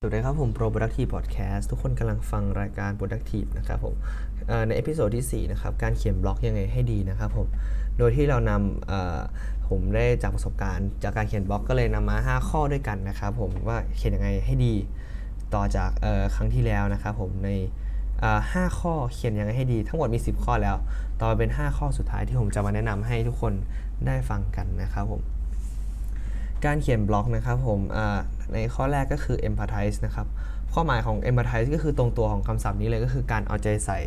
[0.00, 3.94] สวัสดีครับ ผม Pro Productive Podcast ทุกคนกำลังฟังรายการ Productive นะครับผม
[4.66, 7.46] ใน episode ที่ 4 นะครับ การเขียนบล็อกยังไงให้ดีนะครับผม
[7.98, 14.74] โดยที่เรานำผมได้จากประสบการณ์จากการเขียนบล็อกก็เลยนำมา 5 ข้อด้วยกันนะครับผมว่าเขียนยังไงให้ดี
[15.54, 15.90] ต่อจาก
[16.34, 17.50] ครั้งที่แล้วนะครับผมใน
[18.18, 20.76] 5 ข้อเขียนยังไงให้ดีทั้งหมดมี 10 ข้อแล้ว
[21.20, 23.52] ต่อไปเป็น 5 ข้อสุดท้ายที่ผมจะมาแนะนำให้ทุกคน
[24.06, 25.22] ได้ฟังกันนะครับผม
[26.64, 27.80] การเขียนบล็อกนะครับผม
[28.54, 30.26] ในข้อแรกก็คือ empathize นะครับ
[30.72, 33.98] ข้อหมายของ empathize ก็คือตรงตัวของคำศัพท์นี้เลยก็คือการเอาใจใส่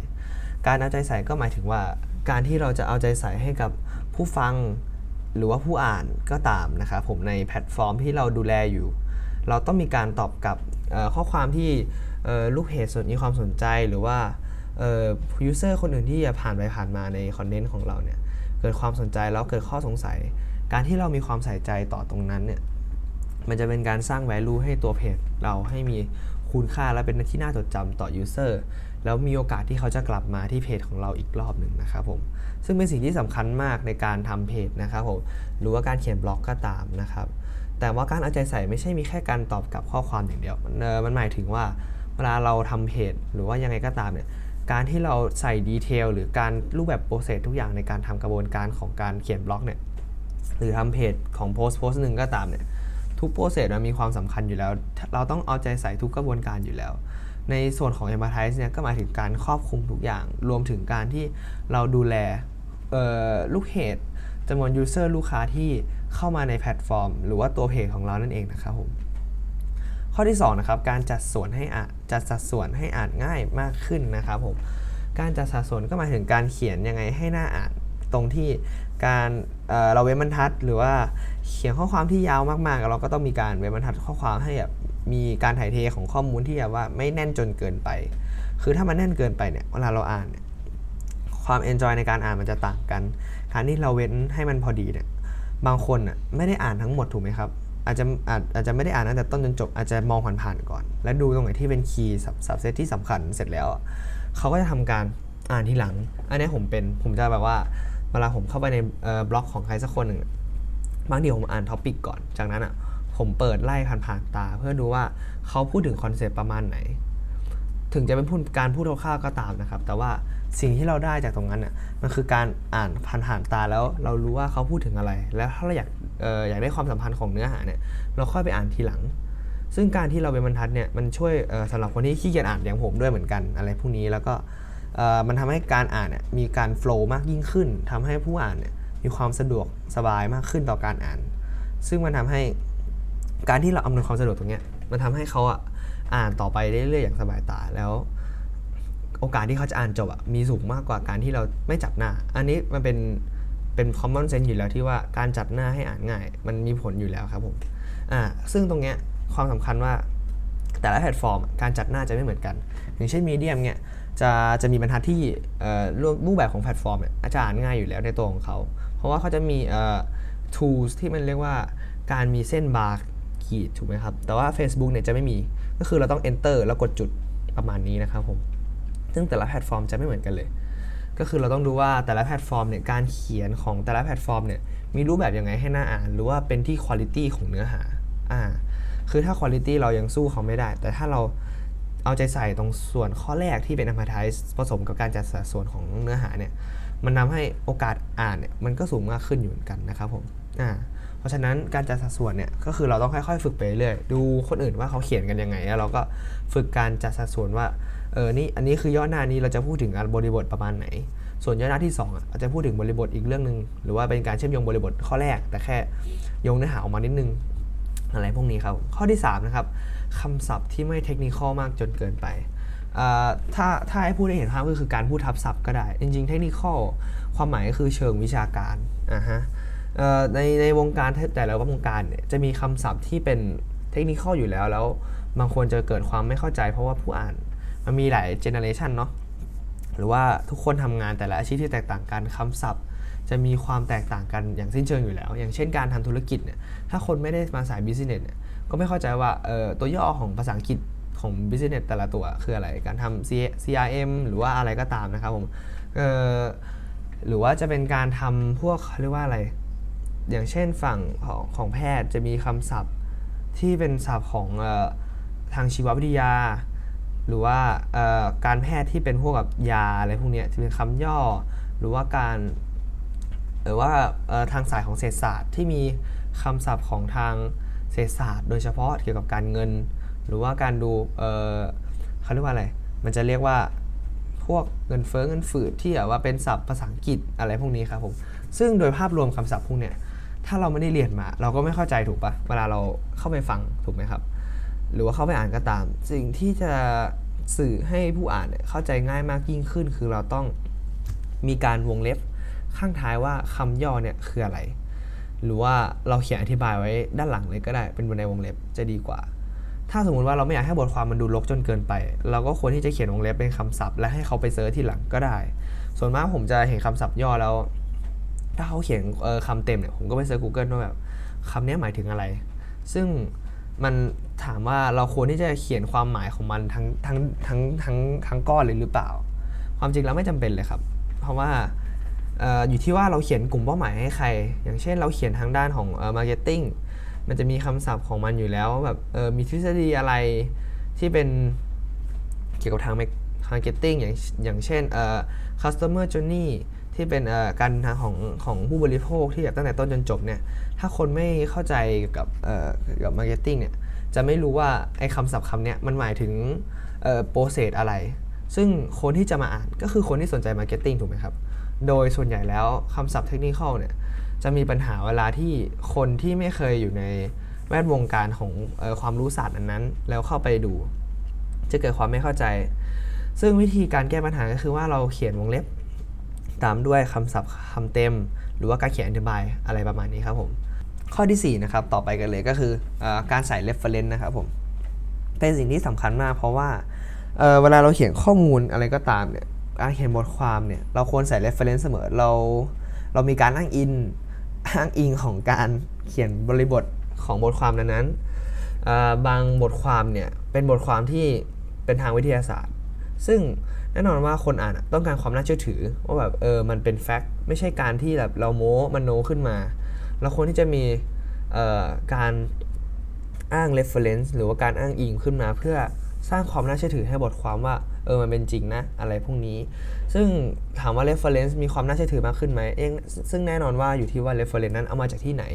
[0.67, 1.81] การเอาใจใส่ก็หมายถึงว่า
[2.29, 3.71] การที่เราจะเอาใจใส่ให้กับ
[4.15, 4.53] ผู้ฟัง
[5.35, 8.87] หรือว่าผู้อ่านก็ตามนะครับผมในแพลตฟอร์มที่เราดูแลอยู่
[9.49, 10.57] เราต้องมีการตอบกับ
[11.15, 11.69] ข้อความที่
[12.55, 14.17] ลูกเพจสนมีความสนใจหรือว่า
[14.79, 15.05] เอ่อ
[15.49, 18.19] user คนอื่นที่ผ่านไปผ่านมาในคอนเทนต์ของเราเนี่ย
[18.59, 20.17] เกิดความสนใจแล้วเกิดข้อสงสัย
[20.73, 22.61] การที่เรามีความใส่ใจต่อตรงนั้นเนี่ย
[23.49, 25.97] มันจะเป็นการสร้าง value ให้ตัวเพจเราให้มี
[26.51, 28.51] คุณค่าและเป็นที่น่าจดจำต่อ user
[29.05, 32.19] แล้วมีโอกาสที่เขาจะกลับมาที่เพจของเราอีกรอบหนึ่งนะครับผม
[32.65, 35.19] ซึ่งเป็นสิ่งที่สำคัญมากในการทำเพจนะครับผม
[35.59, 37.27] หรือว่าการเขียนบล็อกก็ตามนะครับ
[37.79, 41.65] แต่ว่าการเอาใจใส่ไม่ใช่มีแค่การตอบกลับข้อความอย่างเดียว มันเอ่อมันหมายถึงว่า
[42.15, 44.27] เวลาเราทำเพจหรือว่ายังไงก็ตามเนี่ย
[44.71, 49.79] การที่เราใส่ detail หรือการรูปแบบ process ทุกอย่างในการทำกระบวนการของการเขียนบล็อกเนี่ย
[50.57, 52.63] หรือทำเพจของโพสต์โพสต์หนึ่งก็ตามเนี่ย
[53.19, 54.71] ทุก process มันมีความสำคัญอยู่แล้ว
[55.13, 56.93] เราต้องเอาใจใส่ทุกกระบวนการอยู่แล้ว
[57.51, 61.25] ในส่วนของ e m p a t h i z e เนี่ยก็หมายถึงการครอบคลุมทุกอย่าง รวมถึงการที่
[61.71, 62.15] เราดูแล
[63.53, 63.97] ลูกเพจ
[64.47, 65.69] จำนวน user ลูกค้าที่
[66.15, 68.89] เข้ามาในแพลตฟอร์ม หรือว่าตัวเพจของเรานั่นเองนะครับผม
[70.13, 74.55] ข้อที่2นะครับการจัดส่วนให้อ่านจัดสัดส่วนให้อ่านง่ายมากขึ้นนะครับผม
[75.19, 77.71] การจัดสัดส่วนก็หมายถึงการเขียนยังไงให้หน่าอ่าน
[78.13, 78.49] ตรงที่
[79.07, 79.29] การ
[79.93, 80.93] เราเว้นบรรทัด หรือว่า
[81.47, 84.71] เขียนข้อความที่ยาวมากๆ เราก็ต้องมีการเว้นบรรทัดข้อความให้แบบ
[85.13, 87.89] มีการถ่ายเทของข้อมูลที่แบบว่าไม่แน่นจนเกินไป
[88.61, 90.43] คือถ้ามันแน่นเกินไปเนี่ยเวลาเราอ่านเนี่ย
[91.45, 93.01] ความเอนจอยในการอ่านมันจะต่างกัน
[93.53, 95.07] การที่เราเว้นให้มันพอดีเนี่ย
[95.65, 97.49] บางคนอะไม่ได้อ่านทั้งหมดถูกไหมครับ
[97.85, 103.67] อาจจะอาจอาจจะไม่ได้อ่านตั้งแต่ต้นจนจบอาจจะมองผ่านๆก่อน แล้วดูตรงไหนที่เป็น key subset ที่สำคัญเสร็จแล้ว
[104.37, 105.05] เขาก็จะทำการ
[105.51, 105.95] อ่านทีหลัง
[106.29, 107.57] อันนี้ผมเป็นผมจะแบบว่า
[108.11, 108.77] เวลาผมเข้าไปใน
[109.29, 110.19] บล็อกของใครสักคนหนึ่ง
[111.09, 112.73] บางทีผมอ่าน topic ก่อน จากนั้นอะ
[113.17, 115.03] ผมเปิดไล่ผ่านๆตา เพื่อดูว่า
[115.47, 116.77] เขาพูดถึง concept ประมาณไหน
[117.93, 120.11] ถึงจะเป็นพูดการพูดคร่าวๆก็ตามนะครับ แต่ว่า
[120.59, 122.89] สิ่งที่เราได้จากตรงนั้นน่ะมันคือการอ่าน
[123.27, 125.89] ผ่านๆตาแล้วเรารู้ว่าเขาพูดถึงอะไร แล้วถ้าเราอยาก
[126.23, 127.79] อออยากได้ความสัมพันธ์ของเนื้อหาเนี่ย
[128.15, 129.01] เราค่อยไปอ่านทีหลัง
[129.75, 131.33] ซึ่งการที่เราเป็นบรรทัดเนี่ยมันช่วย
[131.71, 134.33] สำหรับคนที่ขี้เกียจอ่านอย่างผมด้วยเหมือนกันอะไรพวกนี้แล้วก็
[135.27, 138.57] มันทำให้การอ่านมีการโฟล์มากยิ่งขึ้นทำให้ผู้อ่าน
[139.03, 139.65] มีความสะดวก
[139.95, 141.19] สบายมากขึ้นต่อการอ่าน
[141.87, 142.41] ซึ่งมันทำให้
[143.49, 144.59] การที่เราอำนวยความสะดวกตรงนี้
[144.91, 145.41] มันทำให้เขา
[146.15, 147.91] อ่านต่อไปเรื่อยๆอย่างสบายตาแล้ว
[149.19, 152.97] โอกาสที่เขาจะอ่านจบอะมีสูงมากกว่าการที่เราไม่จัดหน้า อันนี้มันเป็น
[153.75, 157.55] เป็น common sense อยู่แล้วที่ว่าการจัดหน้าให้อ่านง่าย มันมีผลอยู่แล้วครับผม
[158.11, 158.21] อ่า
[158.53, 158.95] ซึ่งตรงเนี้ย
[159.33, 159.93] ความสำคัญว่า
[160.81, 162.55] แต่ละแพลตฟอร์มการจัดหน้าจะไม่เหมือนกัน
[162.95, 163.77] อย่างเช่น Medium เนี่ย
[164.21, 164.31] จะ
[164.61, 165.21] จะมีบรรทัดที่
[166.27, 168.57] รูปแบบของแพลตฟอร์มเนี่ยอาจจะอ่านง่ายอยู่แล้วในตัวของเขา
[168.95, 169.57] เพราะว่าเขาจะมี
[170.55, 171.55] tools ที่มันเรียกว่า
[172.11, 172.97] การมีเส้นบาร์
[173.45, 175.37] ขีดถูกไหมครับ แต่ว่า Facebook เนี่ยจะไม่มี
[175.79, 177.09] ก็คือเราต้อง enter แล้วกดจุด
[177.57, 178.39] ประมาณนี้นะครับผม
[179.13, 180.47] ซึ่งแต่ละแพลตฟอร์มจะไม่เหมือนกันเลย
[181.19, 184.59] ก็คือเราต้องดูว่าแต่ละแพลตฟอร์มเนี่ยการเขียนของแต่ละแพลตฟอร์มเนี่ย
[184.95, 187.81] มีรูปแบบยังไงให้น่าอ่าน หรือว่าเป็นที่ quality ของเนื้อหา
[188.31, 188.41] อ่า
[189.09, 191.21] คือถ้าคุณ i t y เรายังสู้เขาไม่ได้ แต่ถ้าเรา
[192.05, 196.51] เอาใจใส่ตรงส่วนข้อแรกที่เป็น empathize ผสมกับการจัดสัดส่วนของเนื้อหาเนี่ย
[197.05, 200.23] มันทำให้โอกาสอ่านเนี่ยมันก็สูงมากขึ้นอยู่เหมือนกันนะครับผม
[200.61, 200.69] อ่า
[201.19, 204.19] เพราะฉะนั้นการจัดสัดส่วนเนี่ยก็คือเราต้องค่อยๆ ฝึกไปเรื่อยดู
[204.49, 206.01] คนอื่นว่าเขาเขียนกันยังไงแล้วเราก็
[206.53, 207.65] ฝึกการจัดสัดส่วนว่า
[208.13, 210.87] เออนี่อันนี้คือย่อหน้านี้เราจะพูดถึงการบริบทประมาณไหน
[211.43, 215.77] ส่วนย่อหน้าที่2อะอาจจะพูดถึงบริบทอีกเรื่องหนึ่งหรือว่าเป็นการเชื่อมโยงบริบทข้อแรก แต่แค่
[216.43, 217.29] โยงเนื้อหาออกมานิดนึง
[218.13, 219.67] อะไรพวกนี้ครับ ข้อที่ 3 นะครับ
[220.19, 222.27] คำศัพท์ที่ไม่เทคนิคอลมากจนเกินไป
[223.55, 226.79] ถ้าถ้าให้พูดได้เห็นภาพก็คือการพูดทับศัพท์ก็ได้ จริง ๆ เทคนิคอล
[227.35, 228.75] ความหมายก็คือเชิงวิชาการ
[229.13, 229.39] อ่าฮะ
[230.33, 233.39] ในในวงการแต่ละวงการเนี่ยจะมีคำศัพท์ที่เป็น
[233.91, 234.85] technical อยู่แล้วแล้ว
[235.39, 237.33] บางคนจะเกิดความไม่เข้าใจเพราะว่าผู้อ่าน
[237.85, 239.09] มันมีหลาย generation เนาะ
[239.95, 242.83] หรือว่าทุกคนทำงานแต่ละอาชีพที่แตกต่างกันคำศัพท์
[243.29, 246.57] จะมีความแตกต่างกันอย่างสิ้นเชิงอยู่แล้ว อย่างเช่นการทำธุรกิจเนี่ย
[246.89, 248.37] ถ้าคนไม่ได้มาสาย business เนี่ย
[248.69, 250.79] ก็ไม่เข้าใจว่าเอ่อตัวย่อของภาษาอังกฤษ
[251.19, 255.45] ของ business แต่ละตัวคืออะไร การทำ C- CRM หรือว่าอะไรก็ตามนะครับผม
[255.95, 256.39] เอ่อ
[257.27, 259.37] หรือว่าจะเป็นการทำพวกเรียกว่าอะไร
[260.31, 262.93] อย่างเช่นฝั่งของของแพทย์จะมีคำศัพท์
[263.59, 264.87] ที่เป็นศัพท์ของออ
[265.55, 266.31] ทางชีววิทยา
[267.29, 267.59] หรือว่า
[268.45, 271.19] การแพทย์ที่เป็นพวกกับยาอะไรพวกนี้จะเป็นคำย่อ
[271.79, 272.37] หรือว่าการ
[273.63, 273.91] หรือว่า
[274.51, 275.81] ทางสายของเศรษฐศาสตร์ที่มี
[276.41, 277.33] คำศัพท์ของทาง
[277.91, 279.69] เศรษฐศาสตร์ โดยเฉพาะเกี่ยวกับการเงิน
[280.27, 280.91] หรือว่าการดู
[282.23, 282.65] เขาเรียกว่าอะไร
[283.03, 283.57] มันจะเรียกว่า
[284.45, 288.13] พวกเงินเฟ้อเงินฝืดที่แบบว่าเป็นศัพท์ภาษาอังกฤษอะไรพวกนี้ครับผม
[288.57, 289.95] ซึ่งโดยภาพรวมคำศัพท์พวกเนี้ย
[290.45, 292.79] ถ้าเราไม่ได้เรียนมา เราก็ไม่เข้าใจถูกปะเวลาเรา
[293.17, 294.21] เข้าไปฟังถูกไหมครับ
[294.93, 296.73] หรือว่าเข้าไปอ่านก็ตาม สิ่งที่จะ
[297.57, 300.45] สื่อให้ผู้อ่านเข้าใจง่ายมากยิ่งขึ้น คือเราต้อง
[301.47, 302.17] มีการวงเล็บ
[302.77, 304.59] ข้างท้ายว่าคำย่อเนี่ยคืออะไร
[305.43, 305.73] หรือว่า
[306.09, 309.19] เราเขียนอธิบายไว้ด้านหลังเลยก็ได้ เป็นบนในวงเล็บจะดีกว่า
[309.91, 311.93] ถ้าสมมติว่าเราไม่อยากให้บทความมันดูรกจนเกินไป
[312.31, 315.37] เราก็ควรที่จะเขียนวงเล็บเป็นคำศัพท์ และให้เขาไป search ทีหลังก็ได้
[315.99, 317.53] ส่วนมากผมจะเห็นคำศัพท์ย่อแล้ว
[318.57, 319.01] ถ้าเขาเขียน
[319.47, 320.95] คำเต็มเนี่ยผมก็ไป search Google ว่าแบบ
[321.51, 322.23] คำนี้หมายถึงอะไร
[322.93, 323.07] ซึ่ง
[323.83, 323.93] มัน
[324.43, 327.17] ถามว่าเราควรที่จะเขียนความหมายของมันทั้งทั้ง
[327.47, 327.97] ทั้งทั้ง
[328.27, 329.09] ทั้งก้อนเลยหรือเปล่า
[329.79, 330.81] ความจริงแล้วไม่จำเป็นเลยครับ
[331.21, 331.49] เพราะว่า
[332.69, 334.27] อยู่ที่ว่าเราเขียนกลุ่มเป้าหมายให้ใคร
[334.63, 335.87] อย่างเช่นเราเขียนทางด้านของ
[336.17, 336.61] marketing
[337.27, 338.97] มันจะมีคำศัพท์ของมันอยู่แล้วแบบ
[339.37, 340.13] มีทฤษฎีอะไร
[340.99, 341.27] ที่เป็น
[342.59, 342.95] เกี่ยวกับทาง
[343.51, 344.13] marketing อย่าง
[344.43, 344.83] อย่างเช่น
[345.61, 346.49] customer journey
[346.95, 347.23] ที่เป็น
[347.59, 348.15] การทางของ
[348.45, 350.39] ของผู้บริโภคที่แบบตั้งแต่ต้นจนจบเนี่ย
[350.79, 351.75] ถ้าคนไม่เข้าใจ
[352.17, 352.27] กับ
[353.03, 353.73] กับ marketing เนี่ย
[354.15, 354.69] จะไม่รู้ว่า
[354.99, 356.33] ไอ้คำศัพท์คำเนี้มันหมายถึง
[357.29, 357.93] process อะไร
[358.55, 358.67] ซึ่ง
[359.01, 361.33] คนที่จะมาอ่านก็คือคนที่สนใจ marketing ถูกไหมครับ
[361.87, 363.93] โดยส่วนใหญ่แล้วคำศัพท์เทคนิคเนี่ย
[364.43, 365.53] จะมีปัญหาเวลาที่
[365.95, 367.03] คนที่ไม่เคยอยู่ใน
[367.69, 370.73] แวดวงการของออความรู้ศาสตร์นั้น แล้วเข้าไปดู
[371.71, 372.45] จะเกิดความไม่เข้าใจ
[373.39, 375.65] ซึ่งวิธีการแก้ปัญหาก็คือว่าเราเขียนวงเล็บ
[376.63, 378.13] ตามด้วยคำศัพท์คำเต็ม
[378.57, 380.49] หรือว่าการเขียนอธิบายอะไรประมาณนี้ครับผม
[381.13, 382.71] ข้อที่ 4 นะครับ ต่อไปกันเลยก็คือ
[383.03, 384.47] อการใส่ reference นะครับผม
[385.39, 386.69] เป็นสิ่งที่สำคัญมากเพราะว่า
[387.37, 389.45] เเวลาเราเขียนข้อมูลอะไรก็ตามเนี่ย
[389.81, 392.29] การเขียนบทความเนี่ยเราควรใส่ reference เสมอเรา
[393.13, 393.91] เรามีการอ้างอิน
[394.69, 395.69] อ้างอิงของการ
[396.07, 396.83] เขียนบริบท
[397.23, 401.25] ของบทความนั้นๆบางบทความเนี่ยเป็นบทความที่
[401.85, 402.73] เป็นทางวิทยาศาสตร์
[403.27, 403.39] ซึ่ง
[403.93, 409.57] แน่นอนว่าคนอ่านต้องการความน่าเชื่อถือว่าแบบเออมันเป็นแฟกต์ไม่ใช่การที่แบบเราโม้มันโนขึ้นมา
[410.21, 410.83] เราควรที่จะมี
[412.13, 412.33] การ
[413.53, 415.77] อ้าง reference หรือว่าการอ้างอิงขึ้นมา เพื่อ
[416.29, 417.75] สร้างความน่าเชื่อถือให้บทความว่า
[418.09, 419.57] ออมันเป็นจริงนะอะไรพวกนี้
[420.13, 420.25] ซึ่ง
[420.79, 422.91] ถามว่า reference มีความน่าเชื่อถือมากขึ้นไหมเอง
[423.31, 425.45] ซึ่งแน่นอนว่าอยู่ที่ว่า reference นั้นเอามาจากที่ไหน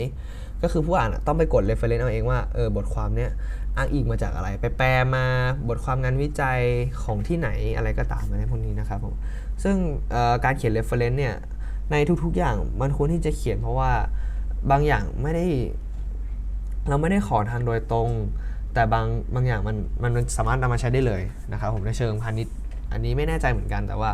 [0.62, 3.30] ก็คือผู้อ่านต้องไปกด reference เอาเองว่าเออบทความเนี้ย
[3.76, 5.24] อ้างอิงมาจากอะไร ไปแปลมา
[5.68, 6.60] บทความงานวิจัย
[7.02, 9.14] ของที่ไหนอะไรก็ตามอะไรพวกนี้นะครับผม
[9.62, 9.76] ซึ่ง
[10.44, 11.34] การเขียน reference เนี่ย
[11.92, 13.90] ในทุกๆอย่างมันควรที่จะเขียนเพราะว่า
[14.70, 15.46] บางอย่างไม่ได้
[16.88, 18.10] เราไม่ได้ขอทางโดยตรง
[18.74, 21.22] แต่บางบางอย่างมันมันสามารถนำมาใช้ได้เลย
[21.52, 22.54] นะครับผมในเชิงพาณิชย์
[22.92, 24.10] อันนี้ไม่แน่ใจเหมือนกันแต่ว่า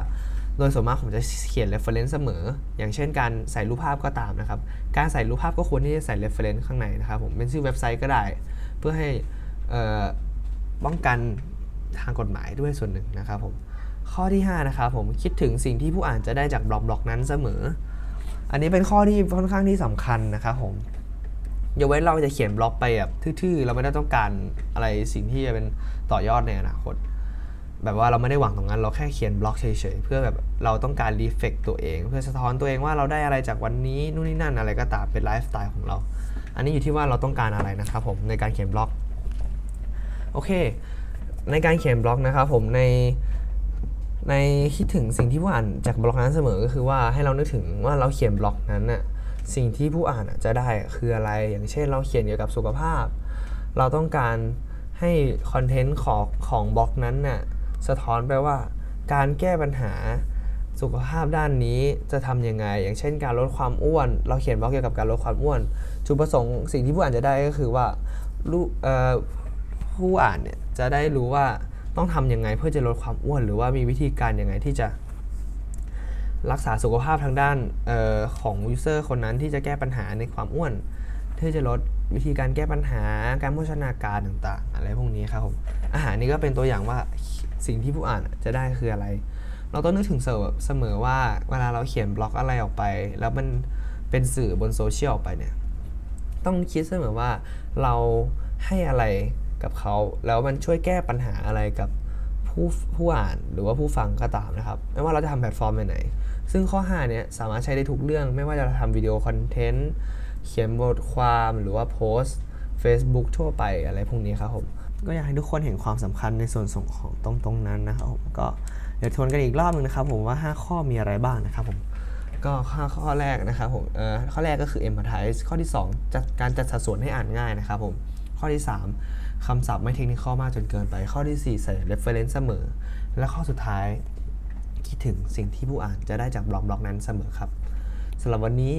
[0.59, 2.43] โดยส่วนมากผมจะเขียน reference เสมอ
[2.79, 4.61] อย่างเช่นการใส่รูปภาพก็ตามนะครับ
[4.97, 8.23] การใส่รูปภาพก็ควรที่จะใส่ reference ข้างในนะครับผมเป็นชื่อเว็บไซต์ก็ได้
[8.79, 9.09] เพื่อให้
[10.85, 11.19] ป้องกัน
[12.01, 13.55] ทางกฎหมายด้วยส่วนหนึ่งนะครับผม
[14.13, 17.61] ข้อที่ 5 นะครับผมคิดถึงสิ่งที่ผู้อ่านจะได้จากบล็อกบล็อกนั้นเสมอ
[18.53, 24.31] อันนี้เป็นข้อที่ค่อนข้างที่สำคัญนะครับผม ยกเว้นเราจะเขียนบล็อกไปแบบทื่อๆ เราไม่ได้ต้องการ
[24.75, 25.67] อะไรสิ่งที่จะเป็น
[26.13, 26.95] ต่อยอดในอนาคต
[27.85, 35.97] แบบว่าเราไม่ได้หวังตรงนั้น เราแค่เขียนบล็อกเฉยๆ เพื่อแบบเราต้องการ reflect ตัวเอง เพื่อสะท้อนตัวเองว่าเราได้อะไรจากวันนี้นู่นนี่นั่นอะไรก็ตามเป็นไลฟ์สไตล์ของเรา
[36.57, 38.91] อันนี้อยู่ที่ว่าเราต้องการอะไรนะครับผมในการเขียนบล็อก
[40.33, 40.51] โอเค
[41.51, 42.83] ในการเขียนบล็อกนะครับผมใน
[44.29, 44.35] ใน
[44.77, 49.03] คิดถึงสิ่งที่ผู้อ่านจากบล็อกนั้นเสมอก็คือว่าให้เรานึกถึงว่าเราเขียนบล็อกนั้นน่ะ
[49.55, 53.05] สิ่งที่ผู้อ่านจะได้คืออะไร อย่างเช่นเราเขียนเกี่ยวกับสุขภาพ
[53.79, 54.37] เราต้องการ
[55.01, 55.11] ให้
[55.53, 57.41] คอนเทนต์ของของบล็อกนั้นน่ะ
[57.89, 58.57] สะท้อนไปว่า
[59.13, 59.93] การแก้ปัญหา
[60.81, 61.81] สุขภาพด้านนี้
[62.13, 65.61] จะทำยังไง อย่างเช่นการลดความอ้วน เราเขียนบล็อกเกี่ยวกับการลดความอ้วน
[66.07, 67.87] จุดประสงค์สิ่งที่ผู้อ่านจะได้ก็คือว่า
[69.95, 71.47] ผู้อ่านเนี่ยจะได้รู้ว่า
[71.97, 74.87] ต้องทำยังไงเพื่อจะลดความอ้วน หรือว่ามีวิธีการยังไงที่จะ
[76.51, 77.57] รักษาสุขภาพทางด้าน
[77.91, 80.73] เอ่อของ user คนนั้นที่จะแก้ปัญหาในความอ้วน
[81.39, 81.81] ที่จะลด
[82.15, 83.03] วิธีการแก้ปัญหา
[83.43, 85.55] การโภชนาการต่างๆ อะไรพวกนี้ครับผม
[85.95, 86.99] อาหารนี้ก็เป็นตัวอย่างว่า
[87.67, 89.07] สิ่งที่ผู้อ่านจะได้คืออะไร
[89.73, 90.21] เราต้องนึกถึง
[90.65, 91.19] เสมอว่า
[91.51, 92.83] เวลาเราเขียนบล็อกอะไรออกไป
[93.21, 93.47] แล้วมัน
[94.11, 95.55] เป็นสื่อบนโซเชียลออกไปเนี่ย
[96.47, 97.31] ต้องคิดเสมอว่า
[97.83, 97.95] เรา
[98.67, 99.05] ให้อะไร
[99.63, 99.95] กับเขา
[100.27, 101.91] แล้วมันช่วยแก้ปัญหาอะไรกับ
[102.51, 105.99] ผู้ผู้อ่านหรือว่าผู้ฟังก็ตามนะครับ ไม่ว่าเราจะทำแพลตฟอร์มไหน
[106.53, 109.91] ซึ่งข้อ 5 เนี่ยสามารถใช้ได้ทุกเรื่อง ไม่ว่าจะทำวิดีโอคอนเทนต์
[110.47, 112.39] เขียนบทความหรือว่าโพสต์
[112.83, 114.65] Facebook ทั่วไปอะไรพวกนี้ครับผม
[115.07, 118.47] ก็อยากให้ทุกคนเห็นความสำคัญในส่วนส่งของตรงตรงนั้นนะครับผมก็
[118.99, 121.79] เดี๋ยวทวนกันอีกรอบหนึงนะครับผมว่า 5 ข้อมีอะไรบ้างนะครับผม
[122.45, 127.95] ก็ข้อข้อแรกนะครับผมเอ่อข้อแรกก็คือ empathize ข้อที่ 2จัดการจัดสัดส่วนให้อ่านง่ายนะครับผม
[128.39, 132.65] ข้อที่ 3 คำศัพท์ไม่เทคนิคมากจนเกินไป ข้อที่ 4 ใส่ reference เสมอ
[133.19, 133.87] และข้อสุดท้าย
[134.87, 137.51] คิดถึงสิ่งที่ผู้อ่านจะได้จากบล็อกบล็อกนั้นเสมอครับ
[138.23, 138.75] สำหรับวันนี้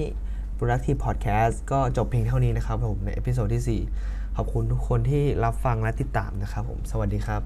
[0.58, 7.40] Productive Podcast ก็จบเพียงเท่านี้นะครับผมใน episode ที่ 4 ขอบคุณทุกคนที่รับฟังและติดตามนะครับผม สวัสดีครับ